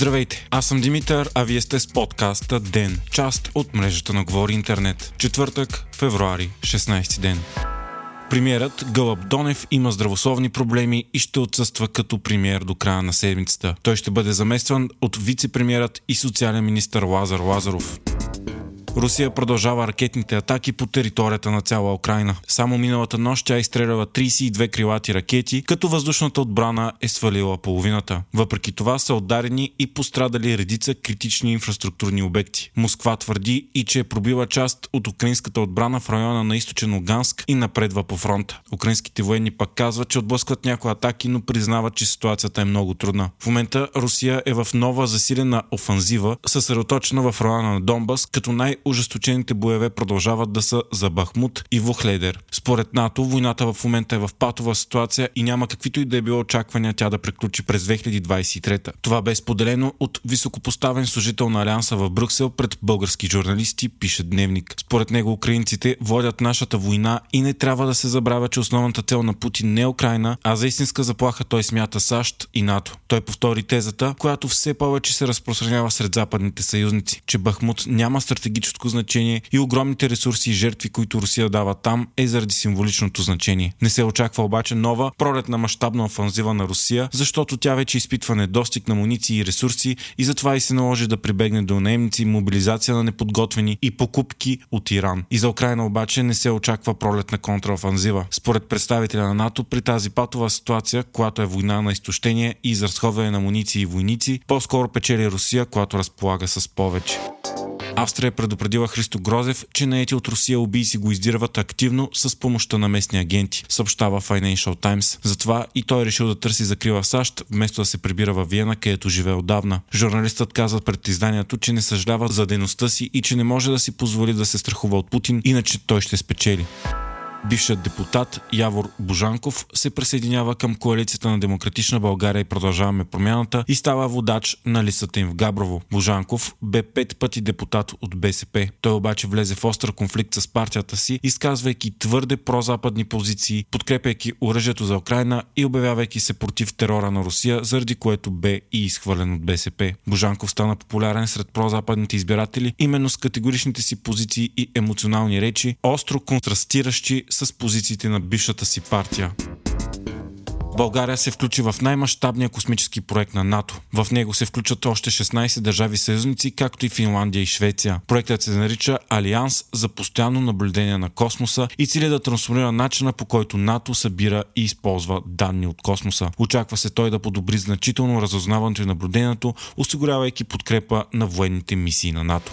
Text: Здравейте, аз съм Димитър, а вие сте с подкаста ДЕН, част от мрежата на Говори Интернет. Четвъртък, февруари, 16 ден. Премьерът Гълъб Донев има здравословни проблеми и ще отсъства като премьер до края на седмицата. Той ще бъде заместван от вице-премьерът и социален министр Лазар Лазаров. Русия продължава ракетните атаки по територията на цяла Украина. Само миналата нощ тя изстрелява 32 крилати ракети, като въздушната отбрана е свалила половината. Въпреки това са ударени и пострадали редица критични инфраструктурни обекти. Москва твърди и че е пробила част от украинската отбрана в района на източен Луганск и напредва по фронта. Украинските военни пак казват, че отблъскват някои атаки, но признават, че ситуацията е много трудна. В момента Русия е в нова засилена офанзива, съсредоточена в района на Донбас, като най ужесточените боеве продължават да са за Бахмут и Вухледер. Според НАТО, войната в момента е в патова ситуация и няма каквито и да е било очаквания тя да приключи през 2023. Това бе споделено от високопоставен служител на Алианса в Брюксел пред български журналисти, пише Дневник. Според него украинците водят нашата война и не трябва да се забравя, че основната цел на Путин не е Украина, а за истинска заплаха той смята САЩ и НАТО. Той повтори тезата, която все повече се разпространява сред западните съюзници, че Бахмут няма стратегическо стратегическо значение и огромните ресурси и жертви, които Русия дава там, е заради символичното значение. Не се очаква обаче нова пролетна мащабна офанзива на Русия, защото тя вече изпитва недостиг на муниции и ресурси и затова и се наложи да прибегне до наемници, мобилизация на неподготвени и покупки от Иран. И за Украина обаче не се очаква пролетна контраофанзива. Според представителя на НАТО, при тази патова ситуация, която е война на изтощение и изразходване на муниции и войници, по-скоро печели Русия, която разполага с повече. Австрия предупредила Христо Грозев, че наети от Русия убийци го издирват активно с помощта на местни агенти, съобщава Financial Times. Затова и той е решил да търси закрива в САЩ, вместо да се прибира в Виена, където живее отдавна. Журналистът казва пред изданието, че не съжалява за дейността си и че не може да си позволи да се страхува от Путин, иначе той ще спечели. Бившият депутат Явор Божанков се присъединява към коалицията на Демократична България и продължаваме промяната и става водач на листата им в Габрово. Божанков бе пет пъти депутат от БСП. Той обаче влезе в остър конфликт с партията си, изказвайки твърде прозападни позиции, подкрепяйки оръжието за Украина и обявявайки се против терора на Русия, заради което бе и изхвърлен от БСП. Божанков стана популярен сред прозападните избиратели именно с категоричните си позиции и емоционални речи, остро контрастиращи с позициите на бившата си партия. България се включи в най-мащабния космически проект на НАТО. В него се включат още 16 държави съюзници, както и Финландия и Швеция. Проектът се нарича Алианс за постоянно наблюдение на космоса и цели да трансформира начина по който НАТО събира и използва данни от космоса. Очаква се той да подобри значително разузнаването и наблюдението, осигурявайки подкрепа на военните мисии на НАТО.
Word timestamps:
Здравейте, 0.00 0.46
аз 0.50 0.66
съм 0.66 0.80
Димитър, 0.80 1.30
а 1.34 1.44
вие 1.44 1.60
сте 1.60 1.80
с 1.80 1.86
подкаста 1.86 2.60
ДЕН, 2.60 3.00
част 3.10 3.50
от 3.54 3.74
мрежата 3.74 4.12
на 4.12 4.24
Говори 4.24 4.52
Интернет. 4.52 5.14
Четвъртък, 5.18 5.86
февруари, 5.96 6.50
16 6.60 7.20
ден. 7.20 7.38
Премьерът 8.30 8.84
Гълъб 8.92 9.28
Донев 9.28 9.66
има 9.70 9.92
здравословни 9.92 10.48
проблеми 10.48 11.04
и 11.14 11.18
ще 11.18 11.40
отсъства 11.40 11.88
като 11.88 12.18
премьер 12.18 12.60
до 12.60 12.74
края 12.74 13.02
на 13.02 13.12
седмицата. 13.12 13.74
Той 13.82 13.96
ще 13.96 14.10
бъде 14.10 14.32
заместван 14.32 14.88
от 15.02 15.16
вице-премьерът 15.16 16.02
и 16.08 16.14
социален 16.14 16.64
министр 16.64 17.06
Лазар 17.06 17.40
Лазаров. 17.40 18.00
Русия 18.96 19.30
продължава 19.30 19.88
ракетните 19.88 20.36
атаки 20.36 20.72
по 20.72 20.86
територията 20.86 21.50
на 21.50 21.60
цяла 21.60 21.94
Украина. 21.94 22.36
Само 22.48 22.78
миналата 22.78 23.18
нощ 23.18 23.46
тя 23.46 23.58
изстрелява 23.58 24.06
32 24.06 24.70
крилати 24.70 25.14
ракети, 25.14 25.62
като 25.62 25.88
въздушната 25.88 26.40
отбрана 26.40 26.92
е 27.00 27.08
свалила 27.08 27.58
половината. 27.58 28.22
Въпреки 28.34 28.72
това 28.72 28.98
са 28.98 29.14
ударени 29.14 29.72
и 29.78 29.86
пострадали 29.86 30.58
редица 30.58 30.94
критични 30.94 31.52
инфраструктурни 31.52 32.22
обекти. 32.22 32.70
Москва 32.76 33.16
твърди 33.16 33.68
и 33.74 33.84
че 33.84 33.98
е 33.98 34.04
пробила 34.04 34.46
част 34.46 34.88
от 34.92 35.08
украинската 35.08 35.60
отбрана 35.60 36.00
в 36.00 36.10
района 36.10 36.44
на 36.44 36.56
източен 36.56 36.94
Луганск 36.94 37.44
и 37.48 37.54
напредва 37.54 38.04
по 38.04 38.16
фронта. 38.16 38.60
Украинските 38.72 39.22
военни 39.22 39.50
пак 39.50 39.70
казват, 39.74 40.08
че 40.08 40.18
отблъскват 40.18 40.64
някои 40.64 40.90
атаки, 40.90 41.28
но 41.28 41.40
признават, 41.40 41.94
че 41.94 42.06
ситуацията 42.06 42.60
е 42.60 42.64
много 42.64 42.94
трудна. 42.94 43.30
В 43.38 43.46
момента 43.46 43.88
Русия 43.96 44.42
е 44.46 44.54
в 44.54 44.68
нова 44.74 45.06
засилена 45.06 45.62
офанзива, 45.70 46.36
съсредоточена 46.46 47.32
в 47.32 47.40
района 47.40 47.72
на 47.72 47.80
Донбас, 47.80 48.26
като 48.26 48.52
най 48.52 48.76
ужесточените 48.90 49.54
боеве 49.54 49.90
продължават 49.90 50.52
да 50.52 50.62
са 50.62 50.82
за 50.92 51.10
Бахмут 51.10 51.64
и 51.72 51.80
Вухледер. 51.80 52.38
Според 52.52 52.94
НАТО, 52.94 53.24
войната 53.24 53.72
в 53.72 53.84
момента 53.84 54.16
е 54.16 54.18
в 54.18 54.30
патова 54.38 54.74
ситуация 54.74 55.28
и 55.36 55.42
няма 55.42 55.66
каквито 55.66 56.00
и 56.00 56.04
да 56.04 56.16
е 56.16 56.22
било 56.22 56.40
очаквания 56.40 56.94
тя 56.94 57.10
да 57.10 57.18
приключи 57.18 57.62
през 57.62 57.82
2023. 57.82 58.92
Това 59.02 59.22
бе 59.22 59.34
споделено 59.34 59.94
от 60.00 60.20
високопоставен 60.24 61.06
служител 61.06 61.50
на 61.50 61.62
Алианса 61.62 61.96
в 61.96 62.10
Брюксел 62.10 62.50
пред 62.50 62.78
български 62.82 63.26
журналисти, 63.26 63.88
пише 63.88 64.22
Дневник. 64.22 64.74
Според 64.80 65.10
него 65.10 65.32
украинците 65.32 65.96
водят 66.00 66.40
нашата 66.40 66.78
война 66.78 67.20
и 67.32 67.42
не 67.42 67.54
трябва 67.54 67.86
да 67.86 67.94
се 67.94 68.08
забравя, 68.08 68.48
че 68.48 68.60
основната 68.60 69.02
цел 69.02 69.22
на 69.22 69.34
Путин 69.34 69.74
не 69.74 69.80
е 69.80 69.86
Украина, 69.86 70.36
а 70.42 70.56
за 70.56 70.66
истинска 70.66 71.02
заплаха 71.02 71.44
той 71.44 71.62
смята 71.62 72.00
САЩ 72.00 72.48
и 72.54 72.62
НАТО. 72.62 72.96
Той 73.08 73.20
повтори 73.20 73.62
тезата, 73.62 74.14
която 74.18 74.48
все 74.48 74.74
повече 74.74 75.14
се 75.14 75.28
разпространява 75.28 75.90
сред 75.90 76.14
западните 76.14 76.62
съюзници, 76.62 77.22
че 77.26 77.38
Бахмут 77.38 77.84
няма 77.86 78.20
стратегическо 78.20 78.69
стратегическо 78.70 78.88
значение 78.88 79.42
и 79.52 79.58
огромните 79.58 80.10
ресурси 80.10 80.50
и 80.50 80.52
жертви, 80.52 80.88
които 80.88 81.22
Русия 81.22 81.48
дава 81.48 81.74
там, 81.74 82.08
е 82.16 82.26
заради 82.26 82.54
символичното 82.54 83.22
значение. 83.22 83.74
Не 83.82 83.90
се 83.90 84.04
очаква 84.04 84.44
обаче 84.44 84.74
нова 84.74 85.10
пролетна 85.18 85.58
мащабна 85.58 86.04
офанзива 86.04 86.54
на 86.54 86.64
Русия, 86.68 87.08
защото 87.12 87.56
тя 87.56 87.74
вече 87.74 87.98
изпитва 87.98 88.36
недостиг 88.36 88.88
на 88.88 88.94
муниции 88.94 89.38
и 89.38 89.46
ресурси 89.46 89.96
и 90.18 90.24
затова 90.24 90.56
и 90.56 90.60
се 90.60 90.74
наложи 90.74 91.06
да 91.06 91.16
прибегне 91.16 91.62
до 91.62 91.80
наемници, 91.80 92.24
мобилизация 92.24 92.94
на 92.94 93.04
неподготвени 93.04 93.78
и 93.82 93.90
покупки 93.90 94.58
от 94.70 94.90
Иран. 94.90 95.24
И 95.30 95.38
за 95.38 95.48
Украина 95.48 95.86
обаче 95.86 96.22
не 96.22 96.34
се 96.34 96.50
очаква 96.50 96.94
пролетна 96.94 97.38
контраофанзива. 97.38 98.26
Според 98.30 98.68
представителя 98.68 99.22
на 99.22 99.34
НАТО, 99.34 99.64
при 99.64 99.82
тази 99.82 100.10
патова 100.10 100.50
ситуация, 100.50 101.02
която 101.02 101.42
е 101.42 101.46
война 101.46 101.82
на 101.82 101.92
изтощение 101.92 102.54
и 102.64 102.70
изразходване 102.70 103.30
на 103.30 103.40
муниции 103.40 103.82
и 103.82 103.86
войници, 103.86 104.40
по-скоро 104.46 104.88
печели 104.88 105.30
Русия, 105.30 105.66
която 105.66 105.98
разполага 105.98 106.48
с 106.48 106.68
повече. 106.68 107.18
Австрия 108.02 108.30
предупредила 108.30 108.88
Христо 108.88 109.18
Грозев, 109.18 109.64
че 109.74 109.86
наети 109.86 110.14
от 110.14 110.28
Русия 110.28 110.60
убийци 110.60 110.98
го 110.98 111.12
издирват 111.12 111.58
активно 111.58 112.10
с 112.14 112.36
помощта 112.36 112.78
на 112.78 112.88
местни 112.88 113.18
агенти, 113.18 113.64
съобщава 113.68 114.20
Financial 114.20 114.76
Times. 114.76 115.18
Затова 115.22 115.66
и 115.74 115.82
той 115.82 116.02
е 116.02 116.06
решил 116.06 116.26
да 116.26 116.40
търси 116.40 116.64
закрива 116.64 117.02
в 117.02 117.06
САЩ, 117.06 117.42
вместо 117.50 117.80
да 117.80 117.84
се 117.84 117.98
прибира 117.98 118.34
в 118.34 118.44
Виена, 118.44 118.76
където 118.76 119.08
живее 119.08 119.34
отдавна. 119.34 119.80
Журналистът 119.94 120.52
казва 120.52 120.80
пред 120.80 121.08
изданието, 121.08 121.56
че 121.56 121.72
не 121.72 121.82
съжалява 121.82 122.28
за 122.28 122.46
дейността 122.46 122.88
си 122.88 123.10
и 123.14 123.22
че 123.22 123.36
не 123.36 123.44
може 123.44 123.70
да 123.70 123.78
си 123.78 123.90
позволи 123.96 124.32
да 124.32 124.46
се 124.46 124.58
страхува 124.58 124.98
от 124.98 125.10
Путин, 125.10 125.42
иначе 125.44 125.78
той 125.86 126.00
ще 126.00 126.16
спечели. 126.16 126.66
Бившият 127.48 127.82
депутат 127.82 128.40
Явор 128.52 128.90
Божанков 128.98 129.66
се 129.74 129.90
присъединява 129.90 130.54
към 130.54 130.74
коалицията 130.74 131.30
на 131.30 131.40
Демократична 131.40 132.00
България 132.00 132.40
и 132.40 132.44
продължаваме 132.44 133.04
промяната 133.04 133.64
и 133.68 133.74
става 133.74 134.08
водач 134.08 134.56
на 134.66 134.84
листата 134.84 135.20
им 135.20 135.28
в 135.28 135.34
Габрово. 135.34 135.82
Божанков 135.92 136.54
бе 136.62 136.82
пет 136.82 137.16
пъти 137.16 137.40
депутат 137.40 137.92
от 138.00 138.16
БСП. 138.16 138.68
Той 138.80 138.92
обаче 138.92 139.26
влезе 139.26 139.54
в 139.54 139.64
остър 139.64 139.92
конфликт 139.92 140.34
с 140.34 140.48
партията 140.48 140.96
си, 140.96 141.20
изказвайки 141.22 141.98
твърде 141.98 142.36
прозападни 142.36 143.04
позиции, 143.04 143.64
подкрепяйки 143.70 144.32
оръжието 144.40 144.84
за 144.84 144.96
Украина 144.96 145.42
и 145.56 145.64
обявявайки 145.64 146.20
се 146.20 146.32
против 146.32 146.74
терора 146.74 147.10
на 147.10 147.24
Русия, 147.24 147.64
заради 147.64 147.94
което 147.94 148.30
бе 148.30 148.60
и 148.72 148.84
изхвърлен 148.84 149.34
от 149.34 149.46
БСП. 149.46 149.92
Божанков 150.06 150.50
стана 150.50 150.76
популярен 150.76 151.28
сред 151.28 151.48
прозападните 151.48 152.16
избиратели 152.16 152.74
именно 152.78 153.08
с 153.08 153.16
категоричните 153.16 153.82
си 153.82 153.96
позиции 153.96 154.50
и 154.56 154.70
емоционални 154.74 155.40
речи, 155.40 155.76
остро 155.82 156.20
контрастиращи 156.20 157.24
с 157.30 157.52
позициите 157.52 158.08
на 158.08 158.20
бившата 158.20 158.66
си 158.66 158.80
партия. 158.80 159.32
България 160.76 161.16
се 161.16 161.30
включи 161.30 161.62
в 161.62 161.74
най-мащабния 161.82 162.48
космически 162.48 163.00
проект 163.00 163.34
на 163.34 163.44
НАТО. 163.44 163.80
В 163.94 164.06
него 164.12 164.34
се 164.34 164.46
включат 164.46 164.86
още 164.86 165.10
16 165.10 165.60
държави 165.60 165.96
съюзници, 165.96 166.50
както 166.50 166.86
и 166.86 166.88
Финландия 166.88 167.42
и 167.42 167.46
Швеция. 167.46 168.00
Проектът 168.06 168.42
се 168.42 168.50
нарича 168.50 168.98
Алианс 169.08 169.64
за 169.74 169.88
постоянно 169.88 170.40
наблюдение 170.40 170.98
на 170.98 171.10
космоса 171.10 171.68
и 171.78 171.86
цели 171.86 172.08
да 172.08 172.20
трансформира 172.20 172.72
начина 172.72 173.12
по 173.12 173.24
който 173.24 173.56
НАТО 173.56 173.94
събира 173.94 174.44
и 174.56 174.62
използва 174.62 175.20
данни 175.26 175.66
от 175.66 175.82
космоса. 175.82 176.30
Очаква 176.38 176.76
се 176.76 176.90
той 176.90 177.10
да 177.10 177.18
подобри 177.18 177.58
значително 177.58 178.22
разузнаването 178.22 178.82
и 178.82 178.86
наблюдението, 178.86 179.54
осигурявайки 179.76 180.44
подкрепа 180.44 181.04
на 181.14 181.26
военните 181.26 181.76
мисии 181.76 182.12
на 182.12 182.24
НАТО. 182.24 182.52